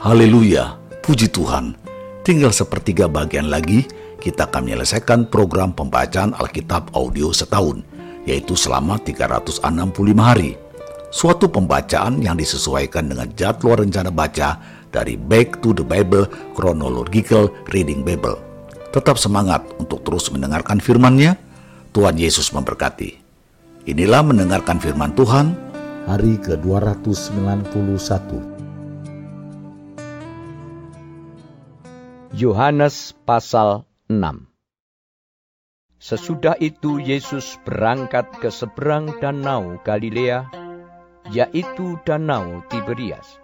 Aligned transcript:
Haleluya, 0.00 0.80
puji 1.04 1.28
Tuhan. 1.28 1.76
Tinggal 2.24 2.56
sepertiga 2.56 3.04
bagian 3.04 3.52
lagi, 3.52 3.84
kita 4.16 4.48
akan 4.48 4.64
menyelesaikan 4.64 5.28
program 5.28 5.76
pembacaan 5.76 6.32
Alkitab 6.40 6.96
audio 6.96 7.36
setahun, 7.36 7.84
yaitu 8.24 8.56
selama 8.56 8.96
365 8.96 9.60
hari. 10.16 10.56
Suatu 11.12 11.52
pembacaan 11.52 12.16
yang 12.24 12.40
disesuaikan 12.40 13.12
dengan 13.12 13.28
jadwal 13.36 13.84
rencana 13.84 14.08
baca 14.08 14.56
dari 14.88 15.20
Back 15.20 15.60
to 15.60 15.76
the 15.76 15.84
Bible 15.84 16.24
Chronological 16.56 17.52
Reading 17.68 18.00
Bible. 18.00 18.40
Tetap 18.96 19.20
semangat 19.20 19.68
untuk 19.76 20.00
terus 20.00 20.32
mendengarkan 20.32 20.80
firman-Nya. 20.80 21.36
Tuhan 21.92 22.16
Yesus 22.16 22.56
memberkati. 22.56 23.20
Inilah 23.84 24.24
mendengarkan 24.24 24.80
firman 24.80 25.12
Tuhan 25.12 25.52
hari 26.08 26.40
ke-291. 26.40 28.49
Yohanes 32.30 33.10
pasal 33.26 33.82
6 34.06 34.46
Sesudah 35.98 36.54
itu 36.62 37.02
Yesus 37.02 37.58
berangkat 37.66 38.30
ke 38.38 38.54
seberang 38.54 39.18
danau 39.18 39.82
Galilea, 39.82 40.46
yaitu 41.34 41.98
danau 42.06 42.62
Tiberias. 42.70 43.42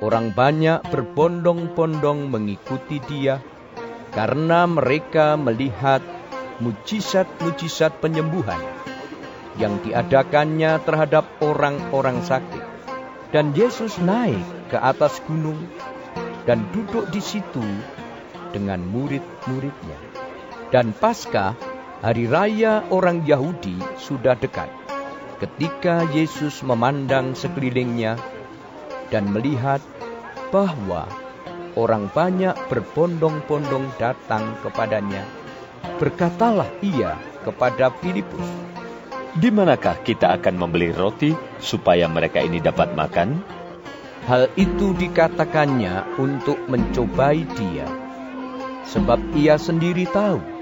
Orang 0.00 0.32
banyak 0.32 0.80
berbondong-bondong 0.88 2.32
mengikuti 2.32 2.96
dia, 3.04 3.44
karena 4.16 4.64
mereka 4.72 5.36
melihat 5.36 6.00
mujizat-mujizat 6.64 8.00
penyembuhan 8.00 8.64
yang 9.60 9.84
diadakannya 9.84 10.80
terhadap 10.80 11.28
orang-orang 11.44 12.24
sakit. 12.24 12.64
Dan 13.36 13.52
Yesus 13.52 14.00
naik 14.00 14.72
ke 14.72 14.80
atas 14.80 15.20
gunung 15.28 15.60
dan 16.48 16.64
duduk 16.72 17.12
di 17.12 17.20
situ 17.20 17.60
dengan 18.54 18.78
murid-muridnya. 18.86 19.98
Dan 20.70 20.94
pasca 20.94 21.58
hari 21.98 22.30
raya 22.30 22.86
orang 22.94 23.26
Yahudi 23.26 23.82
sudah 23.98 24.38
dekat. 24.38 24.70
Ketika 25.42 26.06
Yesus 26.14 26.62
memandang 26.62 27.34
sekelilingnya 27.34 28.14
dan 29.10 29.34
melihat 29.34 29.82
bahwa 30.54 31.10
orang 31.74 32.06
banyak 32.14 32.54
berbondong-bondong 32.70 33.90
datang 33.98 34.54
kepadanya, 34.62 35.26
berkatalah 35.98 36.70
ia 36.80 37.18
kepada 37.42 37.90
Filipus, 37.98 38.46
Di 39.34 39.50
manakah 39.50 39.98
kita 40.06 40.38
akan 40.38 40.54
membeli 40.54 40.94
roti 40.94 41.34
supaya 41.58 42.06
mereka 42.06 42.38
ini 42.38 42.62
dapat 42.62 42.94
makan? 42.94 43.42
Hal 44.30 44.46
itu 44.54 44.94
dikatakannya 44.94 46.22
untuk 46.22 46.62
mencobai 46.70 47.42
dia, 47.58 48.03
sebab 48.88 49.20
ia 49.36 49.56
sendiri 49.56 50.04
tahu 50.08 50.54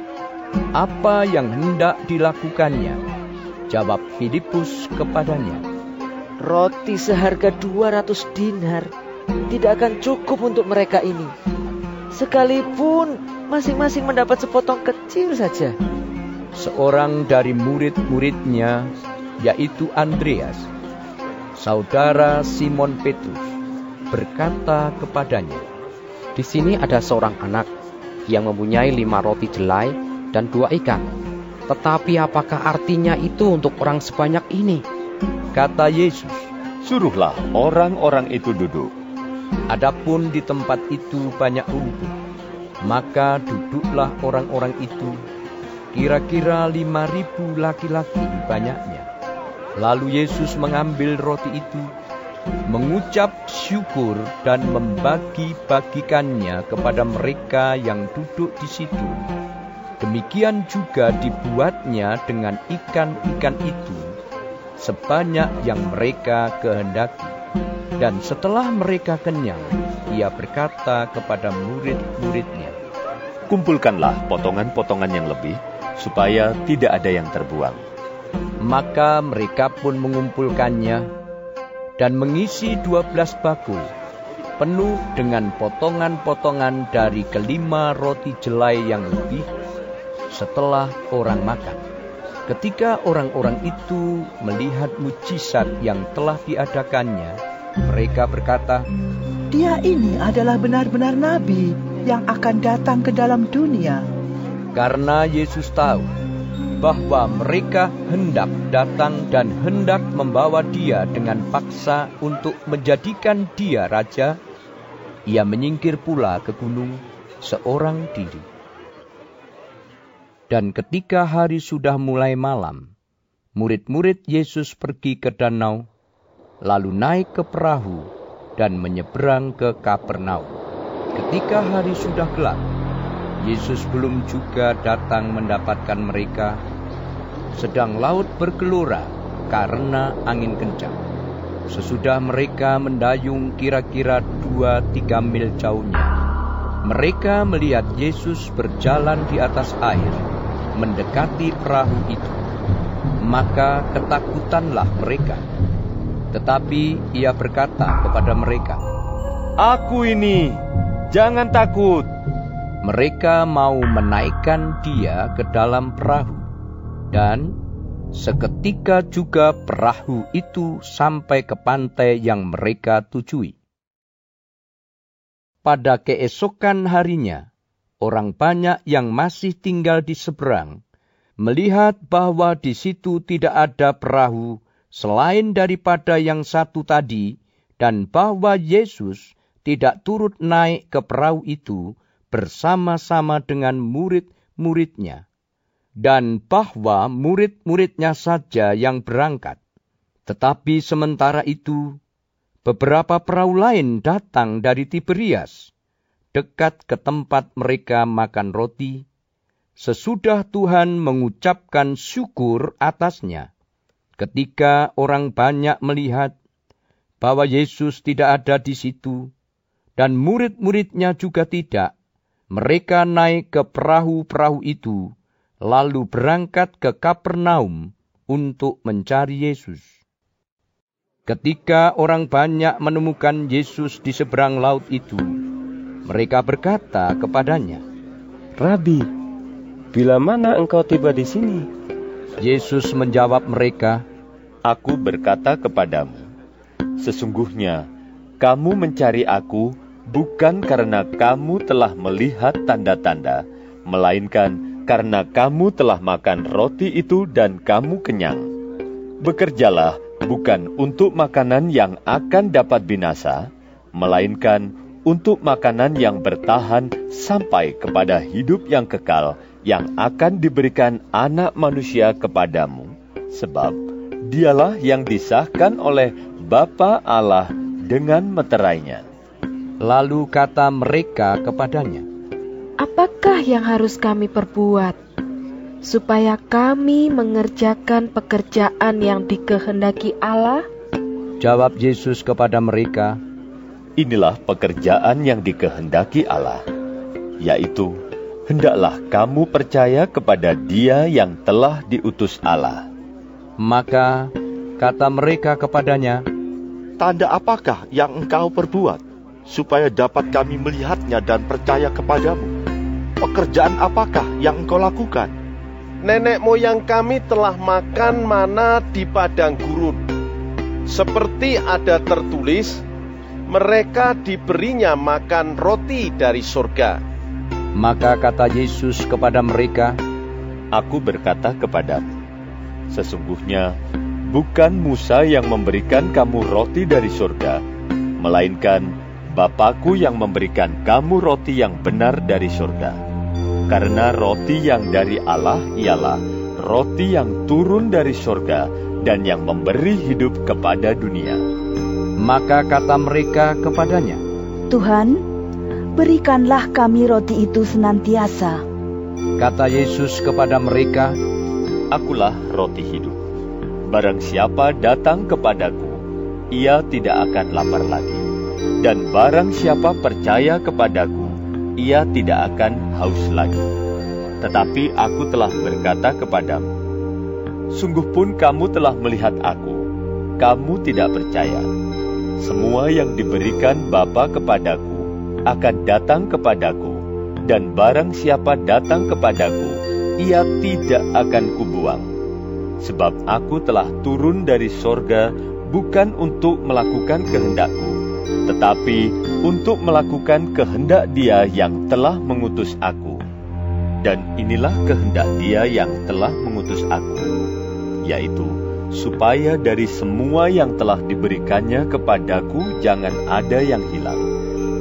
apa 0.73 1.25
yang 1.25 1.48
hendak 1.53 2.01
dilakukannya. 2.09 2.97
Jawab 3.73 4.05
Filipus 4.20 4.84
kepadanya, 4.92 5.56
Roti 6.37 7.00
seharga 7.00 7.48
200 7.56 8.37
dinar 8.37 8.84
tidak 9.48 9.81
akan 9.81 9.93
cukup 10.05 10.39
untuk 10.45 10.69
mereka 10.69 11.00
ini. 11.00 11.25
Sekalipun 12.12 13.17
masing-masing 13.48 14.05
mendapat 14.05 14.45
sepotong 14.45 14.84
kecil 14.84 15.33
saja. 15.33 15.73
seorang 16.53 17.25
dari 17.25 17.56
murid-muridnya, 17.56 18.84
yaitu 19.41 19.89
Andreas, 19.97 20.61
saudara 21.56 22.45
Simon 22.45 23.00
Petrus, 23.00 23.41
berkata 24.12 24.93
kepadanya, 25.00 25.56
Di 26.37 26.44
sini 26.44 26.77
ada 26.77 27.00
seorang 27.00 27.41
anak 27.41 27.81
yang 28.31 28.47
mempunyai 28.50 28.91
lima 28.94 29.22
roti 29.22 29.49
jelai 29.50 29.91
dan 30.31 30.50
dua 30.50 30.71
ikan. 30.83 31.03
Tetapi 31.66 32.19
apakah 32.19 32.66
artinya 32.66 33.15
itu 33.15 33.56
untuk 33.59 33.78
orang 33.78 34.03
sebanyak 34.03 34.44
ini? 34.50 35.03
kata 35.53 35.93
Yesus, 35.93 36.32
Suruhlah 36.82 37.37
orang-orang 37.53 38.32
itu 38.32 38.56
duduk. 38.56 38.88
Adapun 39.69 40.32
di 40.32 40.41
tempat 40.41 40.81
itu 40.88 41.28
banyak 41.37 41.69
rumput, 41.69 42.12
maka 42.88 43.37
duduklah 43.37 44.11
orang-orang 44.25 44.72
itu, 44.81 45.12
kira-kira 45.93 46.66
lima 46.72 47.05
ribu 47.05 47.53
laki-laki 47.55 48.25
banyaknya. 48.49 49.05
Lalu 49.77 50.25
Yesus 50.25 50.56
mengambil 50.56 51.21
roti 51.21 51.53
itu, 51.53 51.82
mengucap 52.66 53.47
syukur 53.47 54.19
dan 54.42 54.64
membagi-bagikannya 54.72 56.66
kepada 56.66 57.03
mereka 57.06 57.78
yang 57.78 58.08
duduk 58.16 58.50
di 58.58 58.66
situ. 58.66 59.06
Demikian 60.03 60.66
juga 60.66 61.14
dibuatnya 61.14 62.19
dengan 62.26 62.58
ikan-ikan 62.66 63.54
itu, 63.62 63.97
sebanyak 64.75 65.47
yang 65.62 65.78
mereka 65.94 66.50
kehendaki. 66.58 67.31
Dan 68.02 68.19
setelah 68.19 68.66
mereka 68.66 69.14
kenyang, 69.22 69.62
ia 70.10 70.26
berkata 70.26 71.06
kepada 71.14 71.54
murid-muridnya, 71.54 72.75
Kumpulkanlah 73.47 74.26
potongan-potongan 74.26 75.12
yang 75.12 75.31
lebih, 75.31 75.54
supaya 75.94 76.50
tidak 76.66 76.98
ada 76.98 77.10
yang 77.12 77.28
terbuang. 77.31 77.76
Maka 78.58 79.22
mereka 79.22 79.70
pun 79.70 80.00
mengumpulkannya 80.02 81.22
dan 82.02 82.18
mengisi 82.18 82.74
dua 82.82 83.06
belas 83.06 83.30
bakul, 83.46 83.78
penuh 84.58 84.98
dengan 85.14 85.54
potongan-potongan 85.54 86.90
dari 86.90 87.22
kelima 87.30 87.94
roti 87.94 88.34
jelai 88.42 88.90
yang 88.90 89.06
lebih 89.06 89.46
setelah 90.34 90.90
orang 91.14 91.46
makan. 91.46 91.78
Ketika 92.50 92.98
orang-orang 93.06 93.62
itu 93.62 94.26
melihat 94.42 94.90
mujizat 94.98 95.78
yang 95.78 96.02
telah 96.10 96.42
diadakannya, 96.42 97.38
mereka 97.94 98.26
berkata, 98.26 98.82
Dia 99.54 99.78
ini 99.78 100.19
adalah 100.19 100.58
benar-benar 100.58 101.14
nabi 101.14 101.70
yang 102.02 102.26
akan 102.26 102.58
datang 102.58 103.06
ke 103.06 103.14
dalam 103.14 103.46
dunia. 103.46 104.02
Karena 104.74 105.22
Yesus 105.22 105.70
tahu 105.70 106.02
bahwa 106.82 107.30
mereka 107.30 107.86
hendak 108.10 108.50
datang 108.74 109.30
dan 109.30 109.48
hendak 109.62 110.02
membawa 110.12 110.66
dia 110.66 111.06
dengan 111.06 111.38
paksa 111.54 112.10
untuk 112.18 112.58
menjadikan 112.66 113.46
dia 113.54 113.86
raja, 113.86 114.34
ia 115.22 115.46
menyingkir 115.46 116.00
pula 116.02 116.42
ke 116.42 116.50
gunung 116.58 116.98
seorang 117.38 118.10
diri. 118.10 118.42
Dan 120.50 120.74
ketika 120.74 121.24
hari 121.24 121.62
sudah 121.62 121.96
mulai 121.96 122.36
malam, 122.36 122.92
murid-murid 123.56 124.26
Yesus 124.28 124.76
pergi 124.76 125.16
ke 125.16 125.32
danau, 125.32 125.86
lalu 126.60 126.92
naik 126.92 127.32
ke 127.32 127.42
perahu 127.46 128.04
dan 128.60 128.76
menyeberang 128.76 129.56
ke 129.56 129.72
Kapernaum. 129.80 130.44
Ketika 131.16 131.64
hari 131.64 131.96
sudah 131.96 132.28
gelap, 132.36 132.60
Yesus 133.42 133.82
belum 133.91 134.22
juga 134.30 134.70
datang 134.70 135.34
mendapatkan 135.34 135.98
mereka, 135.98 136.54
sedang 137.58 137.98
laut 137.98 138.30
bergelora 138.38 139.03
karena 139.50 140.14
angin 140.22 140.54
kencang. 140.54 140.94
Sesudah 141.66 142.22
mereka 142.22 142.78
mendayung 142.78 143.58
kira-kira 143.58 144.22
dua 144.22 144.78
tiga 144.94 145.19
mil 145.19 145.50
jauhnya, 145.58 146.06
mereka 146.86 147.42
melihat 147.42 147.86
Yesus 147.98 148.47
berjalan 148.54 149.26
di 149.26 149.42
atas 149.42 149.75
air, 149.82 150.14
mendekati 150.78 151.50
perahu 151.50 151.98
itu. 152.14 152.32
Maka 153.26 153.82
ketakutanlah 153.90 154.87
mereka. 155.02 155.38
Tetapi 156.31 157.12
ia 157.19 157.34
berkata 157.34 158.06
kepada 158.06 158.38
mereka, 158.38 158.78
Aku 159.58 160.06
ini, 160.06 160.50
jangan 161.11 161.50
takut. 161.50 162.06
Mereka 162.82 163.46
mau 163.46 163.79
menaikkan 163.79 164.82
dia 164.82 165.31
ke 165.38 165.46
dalam 165.55 165.94
perahu. 165.94 166.34
Dan 167.14 167.55
seketika 168.11 169.06
juga 169.06 169.55
perahu 169.55 170.26
itu 170.34 170.82
sampai 170.82 171.46
ke 171.46 171.55
pantai 171.55 172.19
yang 172.19 172.50
mereka 172.50 173.06
tujui. 173.06 173.55
Pada 175.62 176.02
keesokan 176.02 176.90
harinya, 176.90 177.55
orang 178.02 178.34
banyak 178.34 178.82
yang 178.82 179.14
masih 179.14 179.55
tinggal 179.55 180.02
di 180.02 180.19
seberang 180.19 180.82
melihat 181.43 181.96
bahwa 182.06 182.55
di 182.55 182.76
situ 182.76 183.19
tidak 183.25 183.55
ada 183.73 183.96
perahu 183.96 184.61
selain 184.93 185.56
daripada 185.56 186.20
yang 186.20 186.44
satu 186.44 186.84
tadi, 186.84 187.40
dan 187.81 188.05
bahwa 188.06 188.55
Yesus 188.55 189.32
tidak 189.64 190.05
turut 190.05 190.37
naik 190.38 190.87
ke 190.93 191.00
perahu 191.00 191.43
itu 191.49 191.96
bersama-sama 192.32 193.44
dengan 193.44 193.76
murid-muridnya, 193.76 195.29
dan 195.93 196.40
bahwa 196.40 197.12
murid-muridnya 197.12 198.17
saja 198.17 198.73
yang 198.73 199.05
berangkat. 199.05 199.61
Tetapi 200.25 200.81
sementara 200.81 201.44
itu, 201.44 202.00
beberapa 202.64 203.20
perahu 203.20 203.52
lain 203.52 204.00
datang 204.00 204.64
dari 204.64 204.88
Tiberias, 204.88 205.76
dekat 206.32 206.88
ke 206.88 206.96
tempat 206.96 207.52
mereka 207.52 208.08
makan 208.08 208.56
roti, 208.56 209.05
sesudah 209.76 210.49
Tuhan 210.49 210.96
mengucapkan 210.96 212.00
syukur 212.00 212.73
atasnya. 212.81 213.52
Ketika 214.17 214.96
orang 214.96 215.37
banyak 215.37 215.82
melihat 215.84 216.40
bahwa 217.20 217.44
Yesus 217.44 218.00
tidak 218.00 218.40
ada 218.40 218.56
di 218.62 218.73
situ, 218.73 219.29
dan 219.93 220.17
murid-muridnya 220.17 221.12
juga 221.19 221.44
tidak, 221.44 221.99
mereka 222.52 223.08
naik 223.08 223.49
ke 223.49 223.64
perahu-perahu 223.64 224.60
itu, 224.60 225.08
lalu 225.56 226.04
berangkat 226.04 226.76
ke 226.76 226.93
Kapernaum 226.93 227.96
untuk 228.28 228.76
mencari 228.84 229.49
Yesus. 229.49 229.81
Ketika 231.25 231.96
orang 231.96 232.28
banyak 232.28 232.76
menemukan 232.76 233.49
Yesus 233.49 234.04
di 234.04 234.12
seberang 234.12 234.60
laut 234.60 234.84
itu, 234.93 235.16
mereka 236.04 236.44
berkata 236.44 237.16
kepadanya, 237.16 237.81
Rabi, 238.60 239.00
bila 239.96 240.20
mana 240.20 240.52
engkau 240.60 240.84
tiba 240.84 241.16
di 241.16 241.25
sini? 241.25 241.64
Yesus 242.44 242.93
menjawab 242.93 243.48
mereka, 243.48 244.05
Aku 244.60 245.00
berkata 245.00 245.56
kepadamu, 245.56 246.20
sesungguhnya 247.00 247.88
kamu 248.37 248.76
mencari 248.76 249.25
aku 249.25 249.81
bukan 250.12 250.61
karena 250.61 251.09
kamu 251.09 251.64
telah 251.64 251.97
melihat 251.97 252.53
tanda-tanda, 252.69 253.49
melainkan 253.88 254.85
karena 254.85 255.25
kamu 255.25 255.73
telah 255.73 255.99
makan 255.99 256.53
roti 256.53 256.93
itu 256.93 257.25
dan 257.25 257.56
kamu 257.64 258.05
kenyang. 258.05 258.38
Bekerjalah 259.25 259.97
bukan 260.29 260.69
untuk 260.76 261.17
makanan 261.17 261.73
yang 261.73 261.97
akan 262.05 262.53
dapat 262.53 262.85
binasa, 262.85 263.49
melainkan 263.97 264.76
untuk 265.03 265.43
makanan 265.43 265.99
yang 265.99 266.23
bertahan 266.23 266.93
sampai 267.11 267.75
kepada 267.75 268.23
hidup 268.23 268.69
yang 268.70 268.87
kekal 268.87 269.35
yang 269.67 269.94
akan 269.99 270.38
diberikan 270.38 271.03
anak 271.15 271.55
manusia 271.56 272.15
kepadamu. 272.15 272.87
Sebab 273.32 273.73
dialah 274.29 274.76
yang 274.79 275.06
disahkan 275.06 275.81
oleh 275.81 276.12
Bapa 276.43 277.00
Allah 277.03 277.49
dengan 277.87 278.29
meterainya. 278.29 279.12
Lalu 279.82 280.31
kata 280.31 280.70
mereka 280.70 281.43
kepadanya, 281.43 282.06
Apakah 282.79 283.43
yang 283.43 283.67
harus 283.67 283.99
kami 283.99 284.31
perbuat 284.31 284.94
supaya 285.82 286.38
kami 286.38 287.11
mengerjakan 287.11 288.06
pekerjaan 288.14 289.02
yang 289.02 289.26
dikehendaki 289.26 290.14
Allah? 290.23 290.62
Jawab 291.43 291.82
Yesus 291.82 292.23
kepada 292.23 292.62
mereka, 292.62 293.19
Inilah 293.99 294.38
pekerjaan 294.38 295.26
yang 295.26 295.43
dikehendaki 295.43 296.31
Allah, 296.31 296.62
yaitu 297.43 297.99
hendaklah 298.46 299.02
kamu 299.11 299.50
percaya 299.50 300.06
kepada 300.06 300.55
Dia 300.55 301.11
yang 301.11 301.43
telah 301.43 301.82
diutus 301.90 302.38
Allah. 302.46 302.87
Maka 303.58 304.31
kata 304.79 305.11
mereka 305.11 305.58
kepadanya, 305.58 306.23
Tanda 307.02 307.34
apakah 307.34 307.84
yang 307.90 308.25
engkau 308.25 308.49
perbuat, 308.49 309.12
supaya 309.43 309.93
dapat 309.93 310.31
kami 310.31 310.59
melihatnya 310.59 311.23
dan 311.23 311.47
percaya 311.47 311.91
kepadamu? 311.91 312.65
Pekerjaan 313.19 313.79
apakah 313.79 314.27
yang 314.43 314.67
engkau 314.67 314.83
lakukan? 314.83 315.43
nenek 316.03 316.43
moyang 316.43 316.83
kami 316.83 317.23
telah 317.31 317.55
makan 317.55 318.27
mana 318.27 318.83
di 318.83 319.06
padang 319.06 319.55
gurun. 319.55 319.94
Seperti 320.83 321.62
ada 321.62 322.03
tertulis, 322.03 322.83
mereka 323.47 324.19
diberinya 324.19 324.99
makan 324.99 325.55
roti 325.55 326.11
dari 326.11 326.43
surga. 326.43 326.99
Maka 327.73 328.19
kata 328.19 328.50
Yesus 328.50 329.06
kepada 329.06 329.41
mereka, 329.41 329.94
Aku 330.73 331.05
berkata 331.05 331.53
kepadamu, 331.53 332.17
sesungguhnya 332.91 333.77
bukan 334.33 334.73
Musa 334.73 335.21
yang 335.21 335.47
memberikan 335.47 336.11
kamu 336.17 336.49
roti 336.49 336.89
dari 336.89 337.12
surga, 337.12 337.61
melainkan 338.25 338.89
Bapakku 339.32 339.96
yang 339.96 340.20
memberikan 340.20 340.84
kamu 340.84 341.25
roti 341.25 341.56
yang 341.56 341.81
benar 341.81 342.20
dari 342.20 342.52
surga. 342.52 342.93
Karena 343.64 344.12
roti 344.12 344.61
yang 344.61 344.93
dari 344.93 345.17
Allah 345.17 345.56
ialah 345.73 346.20
roti 346.61 347.17
yang 347.17 347.49
turun 347.49 347.88
dari 347.88 348.12
sorga 348.12 348.69
dan 349.00 349.25
yang 349.25 349.49
memberi 349.49 349.96
hidup 349.96 350.44
kepada 350.44 350.93
dunia. 350.93 351.40
Maka 352.20 352.62
kata 352.69 353.00
mereka 353.00 353.56
kepadanya, 353.56 354.20
Tuhan, 354.69 355.17
berikanlah 355.96 356.69
kami 356.69 357.08
roti 357.08 357.49
itu 357.49 357.64
senantiasa. 357.64 358.61
Kata 359.40 359.64
Yesus 359.67 360.20
kepada 360.20 360.61
mereka, 360.61 361.17
Akulah 361.88 362.37
roti 362.52 362.84
hidup. 362.84 363.17
Barang 363.88 364.20
siapa 364.20 364.76
datang 364.76 365.25
kepadaku, 365.25 365.93
ia 366.52 366.84
tidak 366.84 367.32
akan 367.32 367.46
lapar 367.52 367.84
lagi. 367.84 368.21
Dan 368.82 369.14
barang 369.14 369.55
siapa 369.55 369.94
percaya 369.94 370.59
kepadaku, 370.59 371.26
ia 371.79 372.03
tidak 372.11 372.53
akan 372.55 372.73
haus 372.99 373.23
lagi. 373.31 373.62
Tetapi 374.43 374.99
aku 374.99 375.23
telah 375.31 375.55
berkata 375.55 376.19
kepadamu, 376.19 376.73
sungguh 377.70 378.11
pun 378.11 378.35
kamu 378.35 378.75
telah 378.75 378.94
melihat 378.99 379.38
aku, 379.41 379.75
kamu 380.43 380.82
tidak 380.82 381.14
percaya. 381.14 381.62
Semua 382.43 382.91
yang 382.91 383.14
diberikan 383.14 383.87
Bapa 383.87 384.26
kepadaku 384.26 384.99
akan 385.47 385.87
datang 385.87 386.26
kepadaku, 386.26 386.91
dan 387.47 387.75
barang 387.75 388.11
siapa 388.15 388.58
datang 388.58 389.06
kepadaku, 389.06 389.70
ia 390.19 390.43
tidak 390.58 391.03
akan 391.15 391.44
kubuang. 391.55 392.03
Sebab 392.82 393.31
aku 393.31 393.62
telah 393.62 393.87
turun 394.03 394.43
dari 394.43 394.67
sorga 394.67 395.31
bukan 395.70 396.19
untuk 396.19 396.58
melakukan 396.67 397.23
kehendakku, 397.31 397.92
tetapi 398.26 399.10
untuk 399.42 399.82
melakukan 399.82 400.54
kehendak 400.54 401.10
Dia 401.14 401.46
yang 401.46 401.86
telah 401.90 402.19
mengutus 402.19 402.74
aku. 402.78 403.19
Dan 404.02 404.34
inilah 404.34 404.74
kehendak 404.86 405.28
Dia 405.38 405.62
yang 405.62 406.10
telah 406.10 406.34
mengutus 406.34 406.82
aku, 406.90 407.22
yaitu 408.02 408.46
supaya 408.92 409.56
dari 409.56 409.88
semua 409.88 410.52
yang 410.52 410.76
telah 410.76 411.00
diberikannya 411.00 411.88
kepadaku 411.88 412.82
jangan 412.84 413.14
ada 413.31 413.62
yang 413.62 413.81
hilang, 413.88 414.20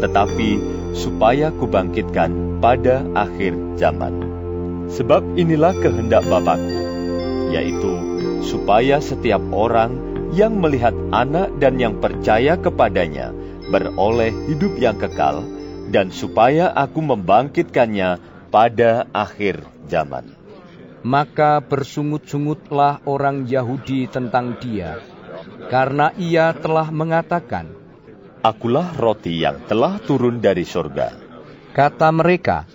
tetapi 0.04 0.60
supaya 0.92 1.54
kubangkitkan 1.56 2.60
pada 2.60 3.06
akhir 3.16 3.56
zaman. 3.80 4.28
Sebab 4.92 5.40
inilah 5.40 5.72
kehendak 5.80 6.28
Bapakku, 6.28 6.82
yaitu 7.56 7.94
supaya 8.44 9.00
setiap 9.00 9.40
orang 9.56 10.11
yang 10.32 10.60
melihat 10.64 10.96
anak 11.12 11.52
dan 11.60 11.76
yang 11.76 12.00
percaya 12.00 12.56
kepadanya 12.56 13.36
beroleh 13.72 14.36
hidup 14.52 14.76
yang 14.76 15.00
kekal, 15.00 15.48
dan 15.92 16.12
supaya 16.12 16.68
aku 16.76 17.00
membangkitkannya 17.00 18.20
pada 18.52 19.08
akhir 19.16 19.64
zaman. 19.88 20.36
Maka 21.02 21.64
bersungut-sungutlah 21.64 23.02
orang 23.08 23.48
Yahudi 23.48 24.12
tentang 24.12 24.60
dia, 24.60 25.00
karena 25.72 26.12
ia 26.20 26.52
telah 26.54 26.92
mengatakan, 26.92 27.80
Akulah 28.42 28.92
roti 28.98 29.38
yang 29.42 29.62
telah 29.70 30.02
turun 30.02 30.42
dari 30.44 30.66
surga. 30.68 31.14
Kata 31.72 32.10
mereka, 32.12 32.68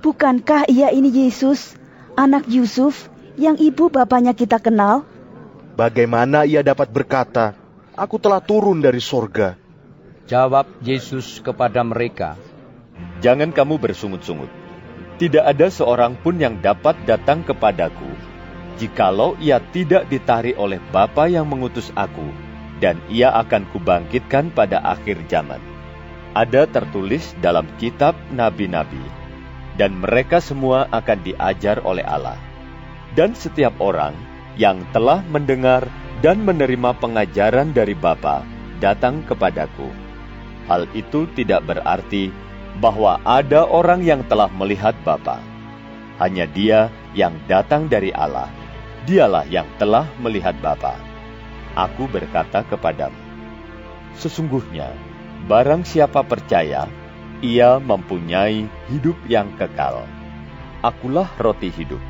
Bukankah 0.00 0.68
ia 0.68 0.92
ini 0.92 1.08
Yesus, 1.08 1.76
anak 2.16 2.44
Yusuf, 2.48 3.08
yang 3.40 3.56
ibu 3.56 3.88
bapaknya 3.88 4.36
kita 4.36 4.60
kenal? 4.60 5.08
Bagaimana 5.74 6.46
ia 6.46 6.62
dapat 6.62 6.86
berkata, 6.86 7.58
Aku 7.98 8.22
telah 8.22 8.38
turun 8.38 8.78
dari 8.78 9.02
surga? 9.02 9.58
Jawab 10.30 10.70
Yesus 10.78 11.42
kepada 11.42 11.82
mereka, 11.82 12.38
Jangan 13.18 13.50
kamu 13.50 13.82
bersungut-sungut. 13.82 14.46
Tidak 15.18 15.42
ada 15.42 15.66
seorang 15.66 16.14
pun 16.14 16.38
yang 16.38 16.62
dapat 16.62 16.94
datang 17.06 17.42
kepadaku, 17.42 18.06
jikalau 18.78 19.34
ia 19.42 19.58
tidak 19.58 20.06
ditarik 20.06 20.54
oleh 20.58 20.78
Bapa 20.94 21.26
yang 21.26 21.46
mengutus 21.50 21.90
aku, 21.98 22.26
dan 22.78 23.02
ia 23.10 23.34
akan 23.34 23.66
kubangkitkan 23.74 24.54
pada 24.54 24.78
akhir 24.78 25.26
zaman. 25.26 25.58
Ada 26.38 26.70
tertulis 26.70 27.34
dalam 27.42 27.66
kitab 27.82 28.14
nabi-nabi, 28.30 29.02
dan 29.74 29.98
mereka 29.98 30.38
semua 30.38 30.86
akan 30.90 31.18
diajar 31.22 31.82
oleh 31.82 32.06
Allah. 32.06 32.38
Dan 33.14 33.34
setiap 33.38 33.78
orang 33.78 34.33
yang 34.60 34.82
telah 34.94 35.20
mendengar 35.28 35.86
dan 36.22 36.42
menerima 36.42 36.96
pengajaran 36.98 37.74
dari 37.74 37.92
Bapa 37.98 38.46
datang 38.78 39.22
kepadaku 39.26 40.04
Hal 40.64 40.88
itu 40.96 41.28
tidak 41.36 41.68
berarti 41.68 42.32
bahwa 42.80 43.20
ada 43.22 43.68
orang 43.68 44.00
yang 44.00 44.24
telah 44.24 44.48
melihat 44.48 44.96
Bapa. 45.04 45.38
Hanya 46.16 46.48
dia 46.48 46.88
yang 47.12 47.36
datang 47.44 47.90
dari 47.90 48.14
Allah. 48.14 48.48
Dialah 49.04 49.44
yang 49.52 49.68
telah 49.76 50.08
melihat 50.16 50.56
Bapa. 50.64 50.96
Aku 51.76 52.08
berkata 52.08 52.64
kepadamu, 52.64 53.18
Sesungguhnya, 54.16 54.94
barang 55.50 55.84
siapa 55.84 56.24
percaya, 56.24 56.88
ia 57.44 57.76
mempunyai 57.82 58.64
hidup 58.88 59.18
yang 59.28 59.52
kekal. 59.60 60.06
Akulah 60.80 61.28
roti 61.36 61.68
hidup. 61.68 62.00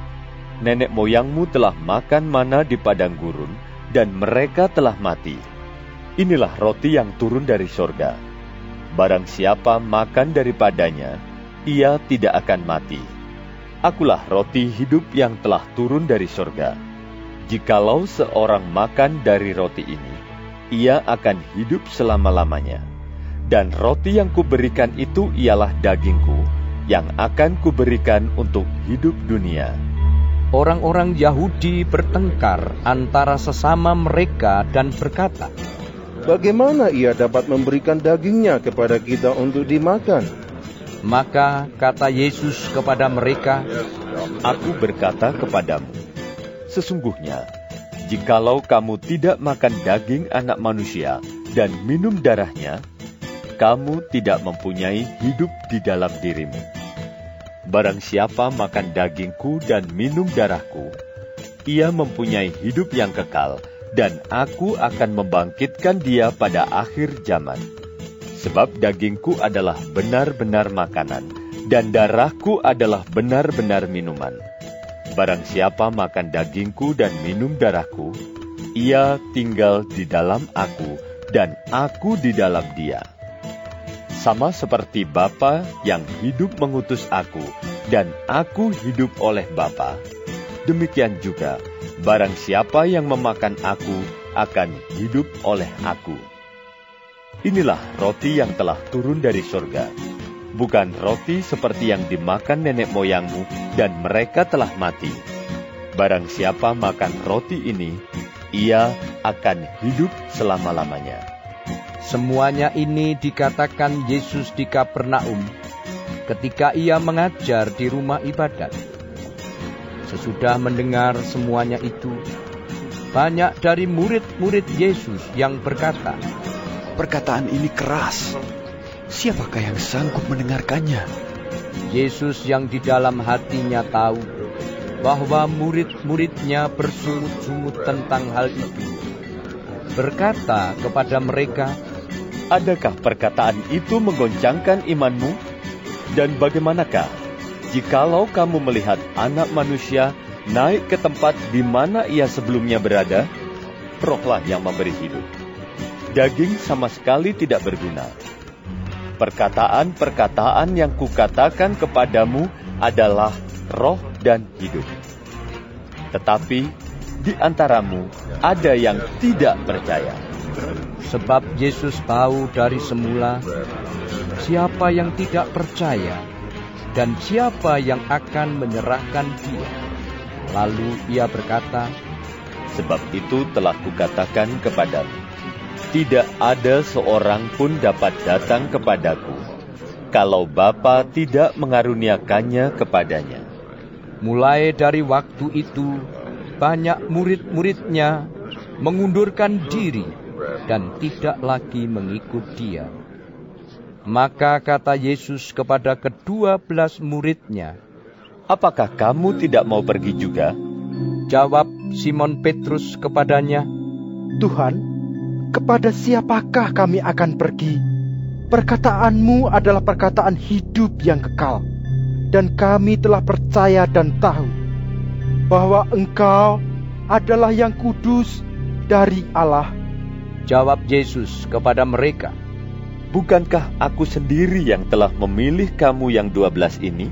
Nenek 0.64 0.88
moyangmu 0.88 1.44
telah 1.52 1.76
makan 1.76 2.25
mana 2.25 2.64
di 2.64 2.80
padang 2.80 3.21
gurun, 3.21 3.52
dan 3.92 4.16
mereka 4.16 4.64
telah 4.73 4.97
mati. 4.97 5.37
Inilah 6.16 6.56
roti 6.56 6.97
yang 6.97 7.12
turun 7.21 7.44
dari 7.44 7.68
sorga. 7.68 8.16
Barang 8.97 9.28
siapa 9.28 9.76
makan 9.76 10.33
daripadanya, 10.33 11.21
ia 11.68 12.00
tidak 12.09 12.49
akan 12.49 12.64
mati. 12.64 13.02
Akulah 13.85 14.25
roti 14.33 14.73
hidup 14.73 15.04
yang 15.12 15.37
telah 15.44 15.61
turun 15.76 16.09
dari 16.09 16.25
sorga. 16.25 16.73
Jikalau 17.52 18.09
seorang 18.09 18.64
makan 18.64 19.21
dari 19.21 19.52
roti 19.52 19.85
ini, 19.85 20.14
ia 20.73 21.04
akan 21.04 21.44
hidup 21.52 21.85
selama-lamanya. 21.92 22.80
Dan 23.52 23.68
roti 23.76 24.16
yang 24.16 24.33
kuberikan 24.33 24.97
itu 24.97 25.28
ialah 25.37 25.76
dagingku, 25.85 26.40
yang 26.88 27.04
akan 27.21 27.61
kuberikan 27.61 28.33
untuk 28.40 28.64
hidup 28.88 29.12
dunia. 29.28 29.76
Orang-orang 30.54 31.18
Yahudi 31.18 31.82
bertengkar 31.82 32.78
antara 32.87 33.34
sesama 33.42 33.90
mereka 33.99 34.62
dan 34.70 34.94
berkata, 34.94 35.50
Bagaimana 36.23 36.94
ia 36.94 37.11
dapat 37.11 37.50
memberikan 37.50 37.99
dagingnya 37.99 38.62
kepada 38.62 39.02
kita 39.02 39.34
untuk 39.34 39.66
dimakan? 39.66 40.23
Maka 41.02 41.66
kata 41.75 42.06
Yesus 42.06 42.70
kepada 42.70 43.11
mereka, 43.11 43.66
Aku 44.46 44.78
berkata 44.78 45.34
kepadamu, 45.34 45.90
sesungguhnya, 46.70 47.50
jikalau 48.06 48.62
kamu 48.62 49.02
tidak 49.02 49.42
makan 49.42 49.75
daging 49.82 50.30
anak 50.30 50.62
manusia 50.62 51.18
dan 51.58 51.75
minum 51.82 52.23
darahnya, 52.23 52.78
kamu 53.58 54.06
tidak 54.14 54.38
mempunyai 54.46 55.02
hidup 55.18 55.50
di 55.66 55.82
dalam 55.82 56.14
dirimu. 56.23 56.83
Barang 57.64 57.97
siapa 58.00 58.52
makan 58.52 58.92
dagingku 58.92 59.56
dan 59.64 59.88
minum 59.97 60.28
darahku, 60.28 60.92
ia 61.64 61.88
mempunyai 61.88 62.52
hidup 62.61 62.92
yang 62.92 63.09
kekal, 63.09 63.56
dan 63.97 64.21
aku 64.28 64.76
akan 64.76 65.16
membangkitkan 65.16 65.97
dia 65.97 66.28
pada 66.28 66.68
akhir 66.68 67.25
zaman. 67.25 67.56
Sebab 68.44 68.76
dagingku 68.76 69.40
adalah 69.40 69.80
benar-benar 69.97 70.68
makanan, 70.68 71.25
dan 71.73 71.88
darahku 71.88 72.61
adalah 72.61 73.00
benar-benar 73.09 73.88
minuman. 73.88 74.37
Barang 75.16 75.40
siapa 75.49 75.88
makan 75.88 76.28
dagingku 76.28 76.92
dan 76.92 77.16
minum 77.25 77.56
darahku, 77.56 78.12
ia 78.76 79.16
tinggal 79.33 79.88
di 79.88 80.04
dalam 80.04 80.44
aku, 80.52 81.00
dan 81.33 81.56
aku 81.73 82.21
di 82.21 82.37
dalam 82.37 82.66
dia. 82.76 83.13
Sama 84.25 84.57
seperti 84.57 85.04
Bapa 85.04 85.69
yang 85.85 86.00
hidup 86.25 86.57
mengutus 86.57 87.04
aku, 87.12 87.45
dan 87.93 88.09
aku 88.25 88.73
hidup 88.73 89.12
oleh 89.21 89.45
Bapa, 89.52 90.00
demikian 90.64 91.21
juga 91.21 91.61
Barang 92.04 92.37
siapa 92.37 92.85
yang 92.85 93.09
memakan 93.09 93.57
aku 93.64 93.97
akan 94.37 94.76
hidup 94.99 95.25
oleh 95.40 95.71
aku. 95.88 96.12
Inilah 97.49 97.81
roti 97.97 98.37
yang 98.37 98.52
telah 98.59 98.76
turun 98.93 99.25
dari 99.25 99.40
surga. 99.40 99.88
Bukan 100.52 100.93
roti 101.00 101.40
seperti 101.40 101.95
yang 101.95 102.04
dimakan 102.12 102.69
nenek 102.69 102.93
moyangmu 102.93 103.49
dan 103.81 104.04
mereka 104.04 104.45
telah 104.45 104.69
mati. 104.76 105.09
Barang 105.97 106.28
siapa 106.28 106.76
makan 106.76 107.25
roti 107.25 107.73
ini, 107.73 107.97
ia 108.52 108.93
akan 109.25 109.64
hidup 109.81 110.12
selama-lamanya. 110.35 111.43
Semuanya 112.04 112.68
ini 112.76 113.16
dikatakan 113.16 114.04
Yesus 114.04 114.52
di 114.52 114.68
Kapernaum 114.68 115.40
ketika 116.28 116.76
ia 116.76 117.00
mengajar 117.00 117.73
di 117.73 117.88
rumah 117.88 118.20
ibadat. 118.20 118.73
Sesudah 120.08 120.61
mendengar 120.61 121.16
semuanya 121.25 121.80
itu, 121.80 122.12
banyak 123.16 123.56
dari 123.64 123.88
murid-murid 123.88 124.68
Yesus 124.76 125.20
yang 125.32 125.64
berkata, 125.64 126.16
Perkataan 126.94 127.50
ini 127.50 127.66
keras. 127.73 128.38
Siapakah 129.11 129.75
yang 129.75 129.78
sanggup 129.80 130.23
mendengarkannya? 130.30 131.02
Yesus 131.90 132.46
yang 132.46 132.70
di 132.70 132.78
dalam 132.78 133.18
hatinya 133.18 133.82
tahu 133.82 134.23
bahwa 135.02 135.50
murid-muridnya 135.50 136.70
bersungut-sungut 136.70 137.82
tentang 137.82 138.30
hal 138.30 138.50
itu. 138.50 138.87
Berkata 139.94 140.75
kepada 140.78 141.18
mereka, 141.18 141.70
Adakah 142.52 142.92
perkataan 143.00 143.56
itu 143.72 144.00
menggoncangkan 144.00 144.84
imanmu? 144.84 145.32
Dan 146.14 146.36
bagaimanakah 146.38 147.24
Jikalau 147.74 148.30
kamu 148.30 148.62
melihat 148.70 149.02
anak 149.18 149.50
manusia 149.50 150.14
naik 150.46 150.86
ke 150.86 150.94
tempat 150.94 151.34
di 151.50 151.58
mana 151.58 152.06
ia 152.06 152.30
sebelumnya 152.30 152.78
berada, 152.78 153.26
rohlah 153.98 154.38
yang 154.46 154.62
memberi 154.62 154.94
hidup. 154.94 155.26
Daging 156.14 156.54
sama 156.62 156.86
sekali 156.86 157.34
tidak 157.34 157.66
berguna. 157.66 158.06
Perkataan-perkataan 159.18 160.70
yang 160.78 160.94
kukatakan 160.94 161.74
kepadamu 161.74 162.46
adalah 162.78 163.34
roh 163.74 163.98
dan 164.22 164.46
hidup. 164.62 164.86
Tetapi 166.14 166.60
di 167.26 167.32
antaramu 167.42 168.06
ada 168.38 168.78
yang 168.78 169.02
tidak 169.18 169.58
percaya. 169.66 170.33
Sebab 171.12 171.44
Yesus 171.61 172.00
tahu 172.08 172.49
dari 172.52 172.80
semula 172.80 173.42
siapa 174.44 174.88
yang 174.88 175.12
tidak 175.16 175.52
percaya 175.52 176.20
dan 176.96 177.12
siapa 177.20 177.76
yang 177.82 178.00
akan 178.08 178.62
menyerahkan 178.62 179.26
dia? 179.44 179.68
Lalu 180.54 180.96
ia 181.11 181.26
berkata, 181.26 181.90
Sebab 182.75 182.99
itu 183.14 183.46
telah 183.54 183.75
kukatakan 183.87 184.50
kepadamu, 184.58 185.14
tidak 185.94 186.26
ada 186.42 186.82
seorang 186.82 187.46
pun 187.54 187.78
dapat 187.78 188.11
datang 188.26 188.66
kepadaku, 188.66 189.34
kalau 190.11 190.42
Bapa 190.42 191.06
tidak 191.06 191.54
mengaruniakannya 191.54 192.75
kepadanya. 192.75 193.46
Mulai 194.18 194.75
dari 194.75 195.06
waktu 195.06 195.54
itu, 195.54 196.02
banyak 196.58 197.06
murid-muridnya 197.06 198.26
mengundurkan 198.82 199.62
diri 199.70 200.24
dan 200.64 200.97
tidak 201.00 201.40
lagi 201.40 201.85
mengikut 201.88 202.44
dia. 202.56 202.88
Maka 204.04 204.61
kata 204.61 204.97
Yesus 205.00 205.52
kepada 205.56 205.97
kedua 205.97 206.61
belas 206.61 207.00
muridnya, 207.00 207.80
Apakah 208.44 208.92
kamu 208.92 209.40
tidak 209.40 209.64
mau 209.64 209.80
pergi 209.80 210.12
juga? 210.21 210.52
Jawab 211.33 211.64
Simon 211.97 212.44
Petrus 212.44 213.00
kepadanya, 213.00 213.64
Tuhan, 214.37 214.75
kepada 215.49 215.88
siapakah 215.88 216.76
kami 216.76 217.00
akan 217.00 217.40
pergi? 217.40 217.80
Perkataanmu 218.52 219.49
adalah 219.49 219.80
perkataan 219.80 220.37
hidup 220.37 221.00
yang 221.00 221.25
kekal. 221.25 221.64
Dan 222.28 222.52
kami 222.52 223.00
telah 223.00 223.25
percaya 223.25 223.88
dan 223.88 224.21
tahu 224.21 224.44
bahwa 225.49 225.88
engkau 225.94 226.61
adalah 227.09 227.54
yang 227.54 227.73
kudus 227.73 228.44
dari 228.90 229.25
Allah. 229.33 229.83
Jawab 230.44 230.84
Yesus 230.88 231.48
kepada 231.48 231.88
mereka, 231.88 232.32
Bukankah 233.14 233.78
aku 233.78 234.02
sendiri 234.02 234.58
yang 234.58 234.90
telah 234.90 235.06
memilih 235.14 235.70
kamu 235.78 236.10
yang 236.10 236.34
dua 236.34 236.50
belas 236.50 236.82
ini? 236.82 237.06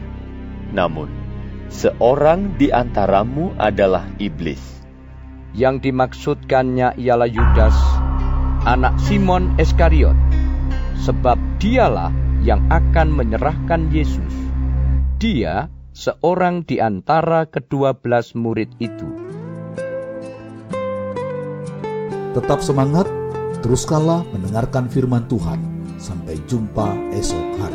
Namun, 0.74 1.06
seorang 1.70 2.58
di 2.58 2.74
antaramu 2.74 3.54
adalah 3.54 4.10
iblis. 4.18 4.58
Yang 5.54 5.86
dimaksudkannya 5.86 6.98
ialah 6.98 7.30
Yudas, 7.30 7.78
anak 8.66 8.98
Simon 8.98 9.54
Iskariot, 9.62 10.18
sebab 10.98 11.38
dialah 11.62 12.10
yang 12.42 12.66
akan 12.66 13.14
menyerahkan 13.14 13.86
Yesus. 13.94 14.34
Dia 15.22 15.70
seorang 15.94 16.66
di 16.66 16.82
antara 16.82 17.46
kedua 17.46 17.94
belas 17.94 18.34
murid 18.34 18.74
itu. 18.82 19.06
Tetap 22.34 22.58
semangat, 22.58 23.06
teruskanlah 23.62 24.26
mendengarkan 24.34 24.90
firman 24.90 25.24
Tuhan 25.30 25.72
Sampai 26.02 26.34
jumpa 26.50 26.98
esok 27.14 27.62
hari. 27.62 27.71